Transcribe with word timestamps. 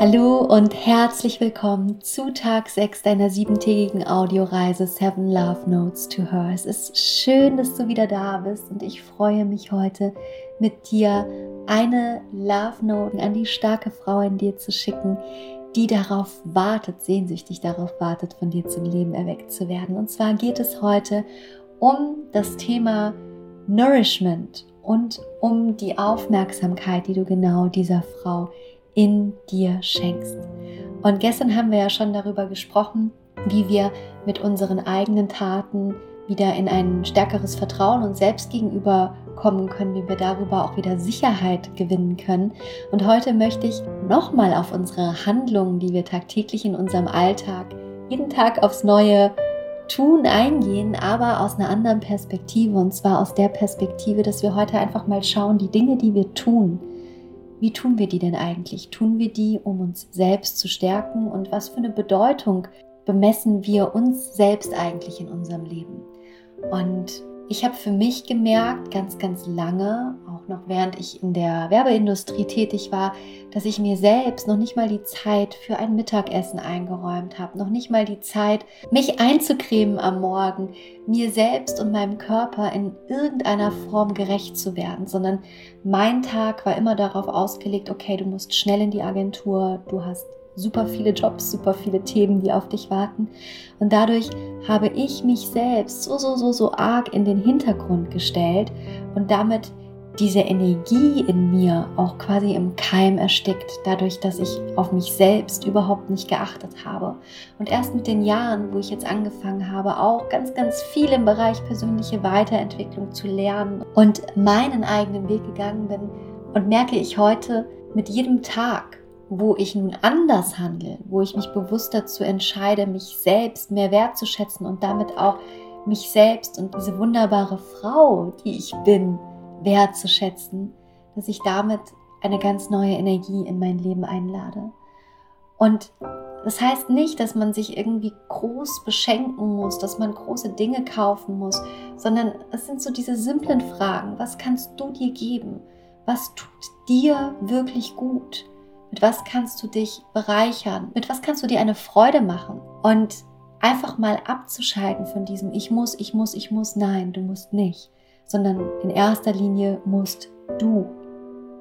Hallo 0.00 0.42
und 0.42 0.72
herzlich 0.86 1.40
willkommen 1.40 2.00
zu 2.00 2.32
Tag 2.32 2.68
6 2.68 3.02
deiner 3.02 3.30
siebentägigen 3.30 4.06
Audioreise 4.06 4.86
Seven 4.86 5.28
Love 5.28 5.68
Notes 5.68 6.08
to 6.08 6.22
Her. 6.22 6.52
Es 6.54 6.66
ist 6.66 6.96
schön, 6.96 7.56
dass 7.56 7.74
du 7.74 7.88
wieder 7.88 8.06
da 8.06 8.36
bist 8.36 8.70
und 8.70 8.84
ich 8.84 9.02
freue 9.02 9.44
mich 9.44 9.72
heute 9.72 10.14
mit 10.60 10.92
dir 10.92 11.26
eine 11.66 12.20
Love 12.32 12.86
Note 12.86 13.18
an 13.20 13.34
die 13.34 13.44
starke 13.44 13.90
Frau 13.90 14.20
in 14.20 14.38
dir 14.38 14.56
zu 14.56 14.70
schicken, 14.70 15.18
die 15.74 15.88
darauf 15.88 16.42
wartet, 16.44 17.02
sehnsüchtig 17.02 17.60
darauf 17.60 18.00
wartet, 18.00 18.34
von 18.34 18.50
dir 18.50 18.68
zum 18.68 18.84
Leben 18.84 19.14
erweckt 19.14 19.50
zu 19.50 19.68
werden. 19.68 19.96
Und 19.96 20.10
zwar 20.10 20.34
geht 20.34 20.60
es 20.60 20.80
heute 20.80 21.24
um 21.80 22.18
das 22.30 22.56
Thema 22.56 23.14
Nourishment 23.66 24.64
und 24.80 25.20
um 25.40 25.76
die 25.76 25.98
Aufmerksamkeit, 25.98 27.08
die 27.08 27.14
du 27.14 27.24
genau 27.24 27.66
dieser 27.66 28.02
Frau 28.22 28.50
in 28.94 29.34
dir 29.50 29.78
schenkst. 29.82 30.36
Und 31.02 31.20
gestern 31.20 31.54
haben 31.54 31.70
wir 31.70 31.78
ja 31.78 31.90
schon 31.90 32.12
darüber 32.12 32.46
gesprochen, 32.46 33.12
wie 33.48 33.68
wir 33.68 33.92
mit 34.26 34.40
unseren 34.40 34.80
eigenen 34.80 35.28
Taten 35.28 35.94
wieder 36.26 36.54
in 36.54 36.68
ein 36.68 37.04
stärkeres 37.04 37.54
Vertrauen 37.54 38.02
uns 38.02 38.18
selbst 38.18 38.50
gegenüber 38.50 39.14
kommen 39.36 39.68
können, 39.68 39.94
wie 39.94 40.08
wir 40.08 40.16
darüber 40.16 40.64
auch 40.64 40.76
wieder 40.76 40.98
Sicherheit 40.98 41.74
gewinnen 41.76 42.16
können. 42.16 42.52
Und 42.90 43.06
heute 43.06 43.32
möchte 43.32 43.66
ich 43.66 43.80
nochmal 44.08 44.52
auf 44.52 44.72
unsere 44.72 45.24
Handlungen, 45.24 45.78
die 45.78 45.92
wir 45.92 46.04
tagtäglich 46.04 46.64
in 46.64 46.74
unserem 46.74 47.08
Alltag, 47.08 47.66
jeden 48.10 48.28
Tag 48.28 48.62
aufs 48.62 48.84
Neue 48.84 49.30
tun, 49.88 50.26
eingehen, 50.26 50.96
aber 50.96 51.40
aus 51.40 51.58
einer 51.58 51.70
anderen 51.70 52.00
Perspektive. 52.00 52.76
Und 52.76 52.92
zwar 52.92 53.20
aus 53.20 53.34
der 53.34 53.48
Perspektive, 53.48 54.22
dass 54.22 54.42
wir 54.42 54.54
heute 54.54 54.78
einfach 54.78 55.06
mal 55.06 55.22
schauen, 55.22 55.56
die 55.56 55.70
Dinge, 55.70 55.96
die 55.96 56.14
wir 56.14 56.34
tun, 56.34 56.78
wie 57.60 57.72
tun 57.72 57.98
wir 57.98 58.08
die 58.08 58.18
denn 58.18 58.34
eigentlich? 58.34 58.90
Tun 58.90 59.18
wir 59.18 59.32
die, 59.32 59.58
um 59.62 59.80
uns 59.80 60.08
selbst 60.10 60.58
zu 60.58 60.68
stärken? 60.68 61.28
Und 61.28 61.50
was 61.50 61.68
für 61.68 61.78
eine 61.78 61.90
Bedeutung 61.90 62.68
bemessen 63.04 63.64
wir 63.64 63.94
uns 63.94 64.34
selbst 64.34 64.72
eigentlich 64.74 65.20
in 65.20 65.28
unserem 65.28 65.64
Leben? 65.64 66.02
Und 66.70 67.22
ich 67.48 67.64
habe 67.64 67.74
für 67.74 67.90
mich 67.90 68.24
gemerkt, 68.24 68.90
ganz, 68.90 69.18
ganz 69.18 69.46
lange, 69.46 70.16
noch 70.48 70.60
während 70.66 70.98
ich 70.98 71.22
in 71.22 71.32
der 71.32 71.70
Werbeindustrie 71.70 72.44
tätig 72.44 72.90
war, 72.90 73.12
dass 73.52 73.64
ich 73.64 73.78
mir 73.78 73.96
selbst 73.96 74.48
noch 74.48 74.56
nicht 74.56 74.76
mal 74.76 74.88
die 74.88 75.02
Zeit 75.02 75.54
für 75.54 75.78
ein 75.78 75.94
Mittagessen 75.94 76.58
eingeräumt 76.58 77.38
habe, 77.38 77.58
noch 77.58 77.68
nicht 77.68 77.90
mal 77.90 78.04
die 78.04 78.20
Zeit, 78.20 78.64
mich 78.90 79.20
einzucremen 79.20 79.98
am 79.98 80.20
Morgen, 80.20 80.74
mir 81.06 81.30
selbst 81.30 81.80
und 81.80 81.92
meinem 81.92 82.18
Körper 82.18 82.72
in 82.72 82.92
irgendeiner 83.08 83.72
Form 83.90 84.14
gerecht 84.14 84.56
zu 84.56 84.76
werden, 84.76 85.06
sondern 85.06 85.40
mein 85.84 86.22
Tag 86.22 86.64
war 86.66 86.76
immer 86.76 86.94
darauf 86.94 87.28
ausgelegt, 87.28 87.90
okay, 87.90 88.16
du 88.16 88.24
musst 88.24 88.54
schnell 88.54 88.80
in 88.80 88.90
die 88.90 89.02
Agentur, 89.02 89.80
du 89.88 90.04
hast 90.04 90.26
super 90.58 90.86
viele 90.86 91.10
Jobs, 91.10 91.52
super 91.52 91.72
viele 91.72 92.02
Themen, 92.02 92.40
die 92.42 92.52
auf 92.52 92.68
dich 92.68 92.90
warten. 92.90 93.28
Und 93.78 93.92
dadurch 93.92 94.28
habe 94.66 94.88
ich 94.88 95.22
mich 95.22 95.40
selbst 95.40 96.02
so, 96.02 96.18
so, 96.18 96.36
so, 96.36 96.52
so 96.52 96.72
arg 96.72 97.14
in 97.14 97.24
den 97.24 97.40
Hintergrund 97.40 98.10
gestellt 98.10 98.72
und 99.14 99.30
damit 99.30 99.70
diese 100.18 100.40
Energie 100.40 101.24
in 101.26 101.50
mir 101.50 101.88
auch 101.96 102.18
quasi 102.18 102.54
im 102.54 102.74
Keim 102.76 103.18
erstickt, 103.18 103.70
dadurch, 103.84 104.18
dass 104.20 104.38
ich 104.38 104.48
auf 104.76 104.92
mich 104.92 105.12
selbst 105.12 105.66
überhaupt 105.66 106.10
nicht 106.10 106.28
geachtet 106.28 106.84
habe. 106.84 107.16
Und 107.58 107.70
erst 107.70 107.94
mit 107.94 108.06
den 108.06 108.22
Jahren, 108.22 108.72
wo 108.72 108.78
ich 108.78 108.90
jetzt 108.90 109.08
angefangen 109.08 109.70
habe, 109.70 109.98
auch 109.98 110.28
ganz, 110.28 110.52
ganz 110.54 110.82
viel 110.82 111.10
im 111.10 111.24
Bereich 111.24 111.64
persönliche 111.66 112.22
Weiterentwicklung 112.22 113.12
zu 113.12 113.28
lernen 113.28 113.84
und 113.94 114.22
meinen 114.36 114.84
eigenen 114.84 115.28
Weg 115.28 115.44
gegangen 115.44 115.88
bin 115.88 116.00
und 116.54 116.68
merke 116.68 116.96
ich 116.96 117.16
heute 117.16 117.68
mit 117.94 118.08
jedem 118.08 118.42
Tag, 118.42 118.98
wo 119.30 119.54
ich 119.56 119.74
nun 119.74 119.96
anders 120.02 120.58
handle, 120.58 120.98
wo 121.04 121.20
ich 121.20 121.36
mich 121.36 121.46
bewusst 121.52 121.94
dazu 121.94 122.24
entscheide, 122.24 122.86
mich 122.86 123.04
selbst 123.04 123.70
mehr 123.70 123.90
wertzuschätzen 123.90 124.66
und 124.66 124.82
damit 124.82 125.16
auch 125.16 125.36
mich 125.86 126.10
selbst 126.10 126.58
und 126.58 126.74
diese 126.74 126.98
wunderbare 126.98 127.58
Frau, 127.58 128.32
die 128.44 128.56
ich 128.56 128.74
bin, 128.84 129.18
wertzuschätzen, 129.62 130.72
dass 131.14 131.28
ich 131.28 131.40
damit 131.42 131.80
eine 132.22 132.38
ganz 132.38 132.70
neue 132.70 132.94
Energie 132.94 133.46
in 133.46 133.58
mein 133.58 133.78
Leben 133.78 134.04
einlade. 134.04 134.72
Und 135.56 135.92
das 136.44 136.60
heißt 136.60 136.88
nicht, 136.88 137.18
dass 137.20 137.34
man 137.34 137.52
sich 137.52 137.76
irgendwie 137.76 138.12
groß 138.28 138.84
beschenken 138.84 139.56
muss, 139.56 139.78
dass 139.78 139.98
man 139.98 140.14
große 140.14 140.50
Dinge 140.50 140.84
kaufen 140.84 141.38
muss, 141.38 141.60
sondern 141.96 142.32
es 142.52 142.66
sind 142.66 142.80
so 142.80 142.92
diese 142.92 143.16
simplen 143.16 143.60
Fragen. 143.60 144.18
Was 144.18 144.38
kannst 144.38 144.78
du 144.78 144.90
dir 144.90 145.12
geben? 145.12 145.60
Was 146.06 146.34
tut 146.34 146.48
dir 146.88 147.34
wirklich 147.40 147.96
gut? 147.96 148.46
Mit 148.90 149.02
was 149.02 149.24
kannst 149.24 149.62
du 149.62 149.66
dich 149.66 150.00
bereichern? 150.14 150.90
Mit 150.94 151.08
was 151.08 151.20
kannst 151.20 151.42
du 151.42 151.46
dir 151.46 151.60
eine 151.60 151.74
Freude 151.74 152.22
machen? 152.22 152.60
Und 152.82 153.24
einfach 153.60 153.98
mal 153.98 154.20
abzuschalten 154.24 155.06
von 155.06 155.24
diesem 155.24 155.52
Ich 155.52 155.70
muss, 155.70 155.98
ich 155.98 156.14
muss, 156.14 156.34
ich 156.34 156.50
muss. 156.50 156.76
Nein, 156.76 157.12
du 157.12 157.20
musst 157.20 157.52
nicht. 157.52 157.90
Sondern 158.28 158.60
in 158.82 158.90
erster 158.90 159.32
Linie 159.32 159.80
musst 159.84 160.30
du 160.60 160.86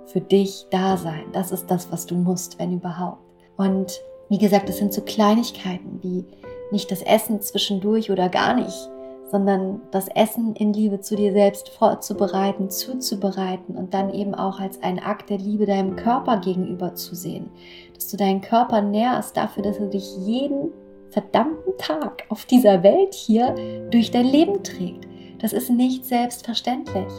für 0.05 0.21
dich 0.21 0.67
da 0.69 0.95
sein. 0.95 1.25
Das 1.33 1.51
ist 1.51 1.71
das, 1.71 1.91
was 1.91 2.05
du 2.05 2.15
musst, 2.15 2.59
wenn 2.59 2.73
überhaupt. 2.73 3.23
Und 3.57 3.99
wie 4.29 4.37
gesagt, 4.37 4.69
es 4.69 4.77
sind 4.77 4.93
so 4.93 5.01
Kleinigkeiten 5.01 5.99
wie 6.03 6.23
nicht 6.69 6.91
das 6.91 7.01
Essen 7.01 7.41
zwischendurch 7.41 8.11
oder 8.11 8.29
gar 8.29 8.53
nicht 8.53 8.89
sondern 9.29 9.81
das 9.91 10.07
Essen 10.07 10.55
in 10.55 10.73
Liebe 10.73 11.01
zu 11.01 11.15
dir 11.15 11.33
selbst 11.33 11.69
vorzubereiten, 11.69 12.69
zuzubereiten 12.69 13.75
und 13.75 13.93
dann 13.93 14.13
eben 14.13 14.33
auch 14.33 14.59
als 14.59 14.81
einen 14.81 14.99
Akt 14.99 15.29
der 15.29 15.37
Liebe 15.37 15.65
deinem 15.65 15.95
Körper 15.95 16.37
gegenüber 16.37 16.95
zu 16.95 17.15
sehen. 17.15 17.49
Dass 17.93 18.09
du 18.09 18.17
deinen 18.17 18.41
Körper 18.41 18.81
nährst 18.81 19.35
dafür, 19.35 19.63
dass 19.63 19.77
er 19.77 19.87
dich 19.87 20.15
jeden 20.25 20.71
verdammten 21.09 21.77
Tag 21.77 22.23
auf 22.29 22.45
dieser 22.45 22.83
Welt 22.83 23.13
hier 23.13 23.55
durch 23.91 24.11
dein 24.11 24.25
Leben 24.25 24.63
trägt. 24.63 25.07
Das 25.39 25.53
ist 25.53 25.69
nicht 25.69 26.05
selbstverständlich 26.05 27.11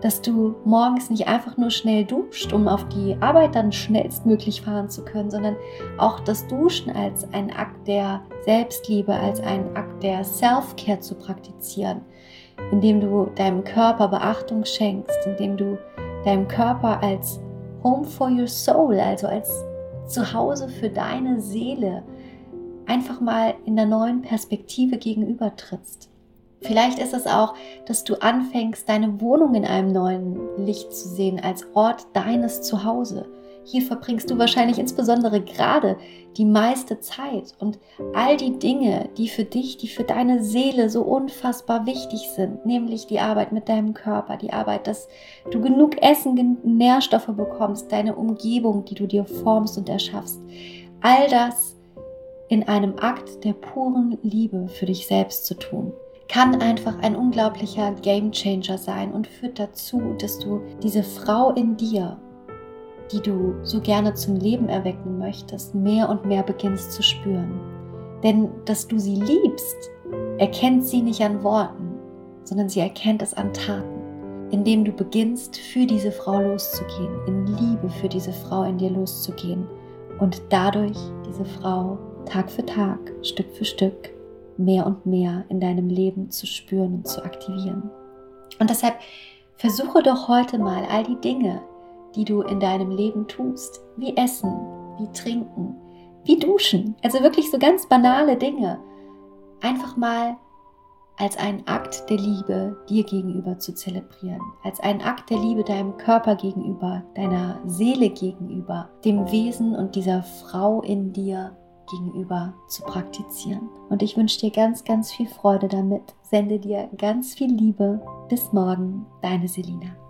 dass 0.00 0.20
du 0.20 0.54
morgens 0.64 1.10
nicht 1.10 1.26
einfach 1.26 1.56
nur 1.56 1.70
schnell 1.70 2.04
duscht, 2.04 2.52
um 2.52 2.68
auf 2.68 2.86
die 2.88 3.16
Arbeit 3.20 3.54
dann 3.54 3.72
schnellstmöglich 3.72 4.62
fahren 4.62 4.88
zu 4.88 5.04
können, 5.04 5.30
sondern 5.30 5.56
auch 5.98 6.20
das 6.20 6.46
Duschen 6.46 6.92
als 6.94 7.26
ein 7.32 7.52
Akt 7.52 7.88
der 7.88 8.22
Selbstliebe, 8.44 9.12
als 9.12 9.40
ein 9.40 9.76
Akt 9.76 10.02
der 10.02 10.22
Self-Care 10.22 11.00
zu 11.00 11.14
praktizieren, 11.16 12.00
indem 12.70 13.00
du 13.00 13.30
deinem 13.34 13.64
Körper 13.64 14.08
Beachtung 14.08 14.64
schenkst, 14.64 15.18
indem 15.26 15.56
du 15.56 15.78
deinem 16.24 16.46
Körper 16.46 17.02
als 17.02 17.40
Home 17.82 18.04
for 18.04 18.28
your 18.28 18.48
soul, 18.48 18.98
also 18.98 19.26
als 19.26 19.50
Zuhause 20.06 20.68
für 20.68 20.88
deine 20.88 21.40
Seele, 21.40 22.02
einfach 22.86 23.20
mal 23.20 23.54
in 23.66 23.76
der 23.76 23.86
neuen 23.86 24.22
Perspektive 24.22 24.96
gegenüber 24.96 25.54
trittst. 25.56 26.08
Vielleicht 26.62 26.98
ist 26.98 27.14
es 27.14 27.26
auch, 27.26 27.54
dass 27.86 28.04
du 28.04 28.14
anfängst, 28.20 28.88
deine 28.88 29.20
Wohnung 29.20 29.54
in 29.54 29.64
einem 29.64 29.92
neuen 29.92 30.64
Licht 30.64 30.92
zu 30.92 31.08
sehen, 31.08 31.40
als 31.40 31.66
Ort 31.74 32.06
deines 32.14 32.62
Zuhause. 32.62 33.26
Hier 33.64 33.82
verbringst 33.82 34.30
du 34.30 34.38
wahrscheinlich 34.38 34.78
insbesondere 34.78 35.42
gerade 35.42 35.98
die 36.38 36.46
meiste 36.46 37.00
Zeit 37.00 37.54
und 37.58 37.78
all 38.14 38.38
die 38.38 38.58
Dinge, 38.58 39.10
die 39.18 39.28
für 39.28 39.44
dich, 39.44 39.76
die 39.76 39.88
für 39.88 40.04
deine 40.04 40.42
Seele 40.42 40.88
so 40.88 41.02
unfassbar 41.02 41.84
wichtig 41.84 42.30
sind, 42.34 42.64
nämlich 42.64 43.06
die 43.06 43.20
Arbeit 43.20 43.52
mit 43.52 43.68
deinem 43.68 43.92
Körper, 43.92 44.38
die 44.38 44.52
Arbeit, 44.54 44.86
dass 44.86 45.08
du 45.50 45.60
genug 45.60 46.00
Essen, 46.02 46.58
Nährstoffe 46.64 47.26
bekommst, 47.26 47.92
deine 47.92 48.16
Umgebung, 48.16 48.86
die 48.86 48.94
du 48.94 49.06
dir 49.06 49.26
formst 49.26 49.76
und 49.76 49.88
erschaffst. 49.90 50.40
All 51.02 51.28
das 51.28 51.76
in 52.48 52.66
einem 52.66 52.98
Akt 52.98 53.44
der 53.44 53.52
puren 53.52 54.16
Liebe 54.22 54.68
für 54.68 54.86
dich 54.86 55.06
selbst 55.06 55.44
zu 55.44 55.54
tun 55.54 55.92
kann 56.28 56.60
einfach 56.60 56.98
ein 57.00 57.16
unglaublicher 57.16 57.92
Game 58.02 58.30
Changer 58.30 58.76
sein 58.76 59.12
und 59.12 59.26
führt 59.26 59.58
dazu, 59.58 60.14
dass 60.20 60.38
du 60.38 60.60
diese 60.82 61.02
Frau 61.02 61.52
in 61.52 61.76
dir, 61.76 62.18
die 63.10 63.20
du 63.20 63.54
so 63.62 63.80
gerne 63.80 64.12
zum 64.14 64.36
Leben 64.36 64.68
erwecken 64.68 65.18
möchtest, 65.18 65.74
mehr 65.74 66.08
und 66.08 66.26
mehr 66.26 66.42
beginnst 66.42 66.92
zu 66.92 67.02
spüren. 67.02 67.58
Denn 68.22 68.50
dass 68.66 68.86
du 68.86 68.98
sie 68.98 69.16
liebst, 69.16 69.76
erkennt 70.38 70.84
sie 70.84 71.00
nicht 71.00 71.22
an 71.22 71.42
Worten, 71.42 71.94
sondern 72.44 72.68
sie 72.68 72.80
erkennt 72.80 73.22
es 73.22 73.32
an 73.32 73.52
Taten, 73.54 74.48
indem 74.50 74.84
du 74.84 74.92
beginnst, 74.92 75.56
für 75.56 75.86
diese 75.86 76.12
Frau 76.12 76.40
loszugehen, 76.40 77.14
in 77.26 77.46
Liebe 77.46 77.88
für 77.88 78.08
diese 78.08 78.32
Frau 78.32 78.64
in 78.64 78.76
dir 78.76 78.90
loszugehen 78.90 79.66
und 80.18 80.42
dadurch 80.50 80.98
diese 81.26 81.44
Frau 81.44 81.98
Tag 82.26 82.50
für 82.50 82.66
Tag, 82.66 82.98
Stück 83.22 83.50
für 83.54 83.64
Stück 83.64 84.17
mehr 84.58 84.86
und 84.86 85.06
mehr 85.06 85.44
in 85.48 85.60
deinem 85.60 85.88
Leben 85.88 86.30
zu 86.30 86.46
spüren 86.46 86.96
und 86.96 87.08
zu 87.08 87.24
aktivieren. 87.24 87.90
Und 88.58 88.70
deshalb 88.70 88.96
versuche 89.56 90.02
doch 90.02 90.28
heute 90.28 90.58
mal 90.58 90.84
all 90.90 91.04
die 91.04 91.20
Dinge, 91.20 91.62
die 92.14 92.24
du 92.24 92.42
in 92.42 92.60
deinem 92.60 92.90
Leben 92.90 93.26
tust, 93.28 93.80
wie 93.96 94.16
Essen, 94.16 94.50
wie 94.98 95.10
Trinken, 95.12 95.76
wie 96.24 96.38
Duschen, 96.38 96.96
also 97.02 97.22
wirklich 97.22 97.50
so 97.50 97.58
ganz 97.58 97.88
banale 97.88 98.36
Dinge, 98.36 98.78
einfach 99.60 99.96
mal 99.96 100.36
als 101.18 101.36
einen 101.36 101.66
Akt 101.66 102.08
der 102.08 102.16
Liebe 102.16 102.76
dir 102.88 103.02
gegenüber 103.02 103.58
zu 103.58 103.74
zelebrieren, 103.74 104.40
als 104.62 104.78
einen 104.80 105.02
Akt 105.02 105.30
der 105.30 105.38
Liebe 105.38 105.64
deinem 105.64 105.96
Körper 105.96 106.36
gegenüber, 106.36 107.02
deiner 107.14 107.58
Seele 107.66 108.10
gegenüber, 108.10 108.88
dem 109.04 109.30
Wesen 109.30 109.74
und 109.74 109.96
dieser 109.96 110.22
Frau 110.22 110.80
in 110.82 111.12
dir 111.12 111.56
gegenüber 111.90 112.54
zu 112.66 112.82
praktizieren. 112.82 113.68
Und 113.88 114.02
ich 114.02 114.16
wünsche 114.16 114.40
dir 114.40 114.50
ganz, 114.50 114.84
ganz 114.84 115.12
viel 115.12 115.28
Freude 115.28 115.68
damit. 115.68 116.14
Sende 116.22 116.58
dir 116.58 116.88
ganz 116.96 117.34
viel 117.34 117.52
Liebe. 117.52 118.00
Bis 118.28 118.52
morgen, 118.52 119.06
deine 119.22 119.48
Selina. 119.48 120.07